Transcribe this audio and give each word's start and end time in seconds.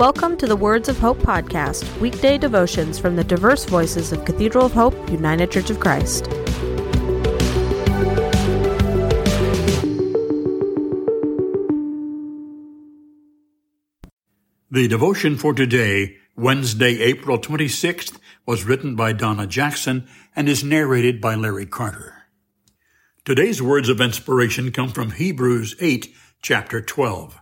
Welcome 0.00 0.38
to 0.38 0.46
the 0.46 0.56
Words 0.56 0.88
of 0.88 0.98
Hope 0.98 1.18
podcast, 1.18 2.00
weekday 2.00 2.38
devotions 2.38 2.98
from 2.98 3.16
the 3.16 3.22
diverse 3.22 3.66
voices 3.66 4.12
of 4.12 4.24
Cathedral 4.24 4.64
of 4.64 4.72
Hope, 4.72 4.94
United 5.10 5.50
Church 5.50 5.68
of 5.68 5.78
Christ. 5.78 6.24
The 14.70 14.88
devotion 14.88 15.36
for 15.36 15.52
today, 15.52 16.16
Wednesday, 16.34 16.98
April 17.02 17.38
26th, 17.38 18.18
was 18.46 18.64
written 18.64 18.96
by 18.96 19.12
Donna 19.12 19.46
Jackson 19.46 20.08
and 20.34 20.48
is 20.48 20.64
narrated 20.64 21.20
by 21.20 21.34
Larry 21.34 21.66
Carter. 21.66 22.24
Today's 23.26 23.60
words 23.60 23.90
of 23.90 24.00
inspiration 24.00 24.72
come 24.72 24.88
from 24.88 25.10
Hebrews 25.10 25.76
8, 25.78 26.08
chapter 26.40 26.80
12. 26.80 27.39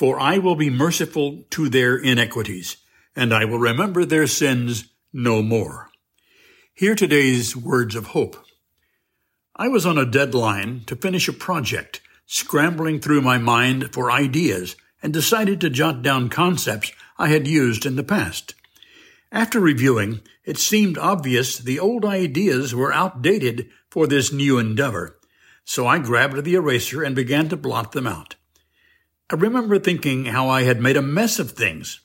For 0.00 0.18
I 0.18 0.38
will 0.38 0.54
be 0.54 0.70
merciful 0.70 1.44
to 1.50 1.68
their 1.68 1.94
iniquities, 1.94 2.78
and 3.14 3.34
I 3.34 3.44
will 3.44 3.58
remember 3.58 4.06
their 4.06 4.26
sins 4.26 4.84
no 5.12 5.42
more. 5.42 5.90
Hear 6.72 6.94
today's 6.94 7.54
words 7.54 7.94
of 7.94 8.06
hope. 8.06 8.42
I 9.54 9.68
was 9.68 9.84
on 9.84 9.98
a 9.98 10.06
deadline 10.06 10.84
to 10.86 10.96
finish 10.96 11.28
a 11.28 11.34
project, 11.34 12.00
scrambling 12.24 13.00
through 13.00 13.20
my 13.20 13.36
mind 13.36 13.92
for 13.92 14.10
ideas, 14.10 14.74
and 15.02 15.12
decided 15.12 15.60
to 15.60 15.68
jot 15.68 16.00
down 16.00 16.30
concepts 16.30 16.92
I 17.18 17.28
had 17.28 17.46
used 17.46 17.84
in 17.84 17.96
the 17.96 18.02
past. 18.02 18.54
After 19.30 19.60
reviewing, 19.60 20.22
it 20.46 20.56
seemed 20.56 20.96
obvious 20.96 21.58
the 21.58 21.78
old 21.78 22.06
ideas 22.06 22.74
were 22.74 22.90
outdated 22.90 23.68
for 23.90 24.06
this 24.06 24.32
new 24.32 24.58
endeavor, 24.58 25.18
so 25.66 25.86
I 25.86 25.98
grabbed 25.98 26.42
the 26.42 26.54
eraser 26.54 27.02
and 27.02 27.14
began 27.14 27.50
to 27.50 27.56
blot 27.58 27.92
them 27.92 28.06
out. 28.06 28.36
I 29.32 29.36
remember 29.36 29.78
thinking 29.78 30.24
how 30.24 30.48
I 30.48 30.62
had 30.62 30.80
made 30.80 30.96
a 30.96 31.02
mess 31.02 31.38
of 31.38 31.52
things. 31.52 32.00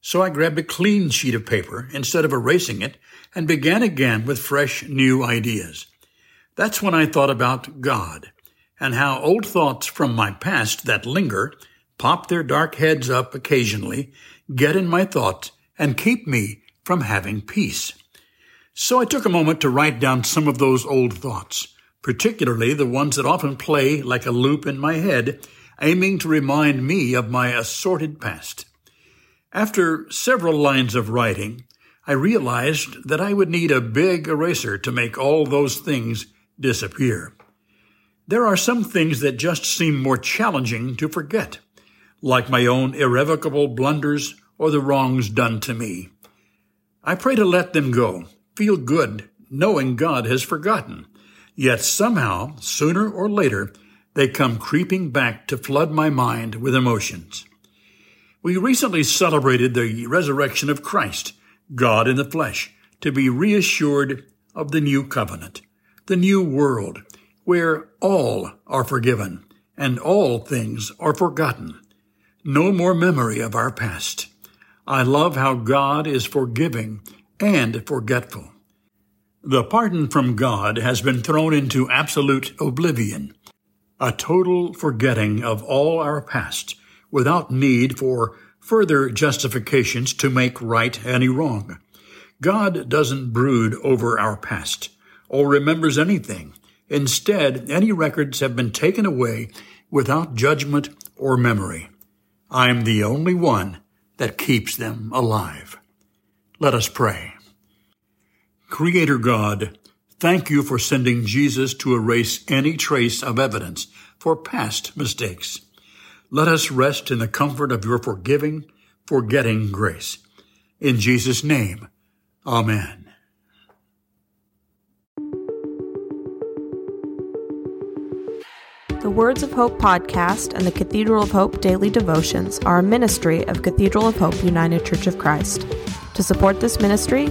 So 0.00 0.22
I 0.22 0.30
grabbed 0.30 0.60
a 0.60 0.62
clean 0.62 1.10
sheet 1.10 1.34
of 1.34 1.44
paper 1.44 1.88
instead 1.92 2.24
of 2.24 2.32
erasing 2.32 2.82
it 2.82 2.98
and 3.34 3.48
began 3.48 3.82
again 3.82 4.24
with 4.24 4.38
fresh 4.38 4.84
new 4.84 5.24
ideas. 5.24 5.86
That's 6.54 6.80
when 6.80 6.94
I 6.94 7.06
thought 7.06 7.30
about 7.30 7.80
God 7.80 8.30
and 8.78 8.94
how 8.94 9.20
old 9.20 9.44
thoughts 9.44 9.86
from 9.86 10.14
my 10.14 10.30
past 10.30 10.86
that 10.86 11.04
linger, 11.04 11.52
pop 11.98 12.28
their 12.28 12.44
dark 12.44 12.76
heads 12.76 13.10
up 13.10 13.34
occasionally, 13.34 14.12
get 14.54 14.76
in 14.76 14.86
my 14.86 15.04
thoughts 15.04 15.50
and 15.76 15.96
keep 15.96 16.28
me 16.28 16.62
from 16.84 17.00
having 17.00 17.40
peace. 17.40 17.92
So 18.72 19.00
I 19.00 19.04
took 19.04 19.24
a 19.24 19.30
moment 19.30 19.60
to 19.62 19.68
write 19.68 19.98
down 19.98 20.22
some 20.22 20.46
of 20.46 20.58
those 20.58 20.86
old 20.86 21.14
thoughts, 21.14 21.74
particularly 22.02 22.72
the 22.72 22.86
ones 22.86 23.16
that 23.16 23.26
often 23.26 23.56
play 23.56 24.00
like 24.00 24.26
a 24.26 24.30
loop 24.30 24.64
in 24.64 24.78
my 24.78 24.94
head 24.94 25.44
aiming 25.80 26.18
to 26.18 26.28
remind 26.28 26.86
me 26.86 27.14
of 27.14 27.30
my 27.30 27.48
assorted 27.48 28.20
past. 28.20 28.66
After 29.52 30.10
several 30.10 30.56
lines 30.56 30.94
of 30.94 31.10
writing, 31.10 31.64
I 32.06 32.12
realized 32.12 33.08
that 33.08 33.20
I 33.20 33.32
would 33.32 33.50
need 33.50 33.70
a 33.70 33.80
big 33.80 34.28
eraser 34.28 34.78
to 34.78 34.92
make 34.92 35.18
all 35.18 35.44
those 35.44 35.76
things 35.76 36.26
disappear. 36.58 37.34
There 38.26 38.46
are 38.46 38.56
some 38.56 38.84
things 38.84 39.20
that 39.20 39.38
just 39.38 39.64
seem 39.64 40.02
more 40.02 40.18
challenging 40.18 40.96
to 40.96 41.08
forget, 41.08 41.58
like 42.20 42.50
my 42.50 42.66
own 42.66 42.94
irrevocable 42.94 43.68
blunders 43.68 44.34
or 44.58 44.70
the 44.70 44.80
wrongs 44.80 45.28
done 45.28 45.60
to 45.60 45.74
me. 45.74 46.10
I 47.02 47.14
pray 47.14 47.36
to 47.36 47.44
let 47.44 47.72
them 47.72 47.90
go, 47.90 48.24
feel 48.54 48.76
good, 48.76 49.30
knowing 49.50 49.96
God 49.96 50.26
has 50.26 50.42
forgotten. 50.42 51.06
Yet 51.54 51.80
somehow, 51.80 52.56
sooner 52.60 53.10
or 53.10 53.30
later, 53.30 53.72
they 54.18 54.26
come 54.26 54.58
creeping 54.58 55.10
back 55.10 55.46
to 55.46 55.56
flood 55.56 55.92
my 55.92 56.10
mind 56.10 56.56
with 56.56 56.74
emotions. 56.74 57.44
We 58.42 58.56
recently 58.56 59.04
celebrated 59.04 59.74
the 59.74 60.08
resurrection 60.08 60.68
of 60.68 60.82
Christ, 60.82 61.34
God 61.76 62.08
in 62.08 62.16
the 62.16 62.28
flesh, 62.28 62.74
to 63.00 63.12
be 63.12 63.28
reassured 63.28 64.24
of 64.56 64.72
the 64.72 64.80
new 64.80 65.06
covenant, 65.06 65.60
the 66.06 66.16
new 66.16 66.42
world, 66.42 66.98
where 67.44 67.90
all 68.00 68.50
are 68.66 68.82
forgiven 68.82 69.44
and 69.76 70.00
all 70.00 70.40
things 70.40 70.90
are 70.98 71.14
forgotten. 71.14 71.80
No 72.42 72.72
more 72.72 72.94
memory 72.94 73.38
of 73.38 73.54
our 73.54 73.70
past. 73.70 74.26
I 74.84 75.04
love 75.04 75.36
how 75.36 75.54
God 75.54 76.08
is 76.08 76.26
forgiving 76.26 77.02
and 77.38 77.86
forgetful. 77.86 78.50
The 79.44 79.62
pardon 79.62 80.08
from 80.08 80.34
God 80.34 80.76
has 80.78 81.02
been 81.02 81.22
thrown 81.22 81.54
into 81.54 81.88
absolute 81.88 82.52
oblivion 82.60 83.32
a 84.00 84.12
total 84.12 84.72
forgetting 84.74 85.42
of 85.42 85.62
all 85.62 85.98
our 85.98 86.22
past 86.22 86.76
without 87.10 87.50
need 87.50 87.98
for 87.98 88.36
further 88.60 89.08
justifications 89.08 90.12
to 90.14 90.30
make 90.30 90.60
right 90.60 91.04
any 91.04 91.28
wrong. 91.28 91.78
God 92.40 92.88
doesn't 92.88 93.32
brood 93.32 93.74
over 93.82 94.18
our 94.18 94.36
past 94.36 94.90
or 95.28 95.48
remembers 95.48 95.98
anything. 95.98 96.54
Instead, 96.88 97.70
any 97.70 97.92
records 97.92 98.40
have 98.40 98.54
been 98.54 98.70
taken 98.70 99.04
away 99.04 99.50
without 99.90 100.34
judgment 100.34 100.88
or 101.16 101.36
memory. 101.36 101.88
I'm 102.50 102.84
the 102.84 103.02
only 103.04 103.34
one 103.34 103.78
that 104.16 104.38
keeps 104.38 104.76
them 104.76 105.10
alive. 105.12 105.78
Let 106.58 106.74
us 106.74 106.88
pray. 106.88 107.34
Creator 108.68 109.18
God, 109.18 109.78
Thank 110.20 110.50
you 110.50 110.64
for 110.64 110.80
sending 110.80 111.24
Jesus 111.24 111.74
to 111.74 111.94
erase 111.94 112.44
any 112.50 112.76
trace 112.76 113.22
of 113.22 113.38
evidence 113.38 113.86
for 114.18 114.34
past 114.34 114.96
mistakes. 114.96 115.60
Let 116.30 116.48
us 116.48 116.72
rest 116.72 117.12
in 117.12 117.20
the 117.20 117.28
comfort 117.28 117.70
of 117.70 117.84
your 117.84 117.98
forgiving, 117.98 118.64
forgetting 119.06 119.70
grace. 119.70 120.18
In 120.80 120.98
Jesus' 120.98 121.44
name, 121.44 121.88
Amen. 122.44 123.04
The 129.00 129.10
Words 129.10 129.44
of 129.44 129.52
Hope 129.52 129.78
podcast 129.78 130.54
and 130.54 130.66
the 130.66 130.72
Cathedral 130.72 131.22
of 131.22 131.30
Hope 131.30 131.60
daily 131.60 131.88
devotions 131.88 132.58
are 132.66 132.80
a 132.80 132.82
ministry 132.82 133.46
of 133.46 133.62
Cathedral 133.62 134.08
of 134.08 134.16
Hope 134.16 134.42
United 134.42 134.84
Church 134.84 135.06
of 135.06 135.16
Christ. 135.16 135.64
To 136.14 136.22
support 136.24 136.60
this 136.60 136.80
ministry, 136.80 137.30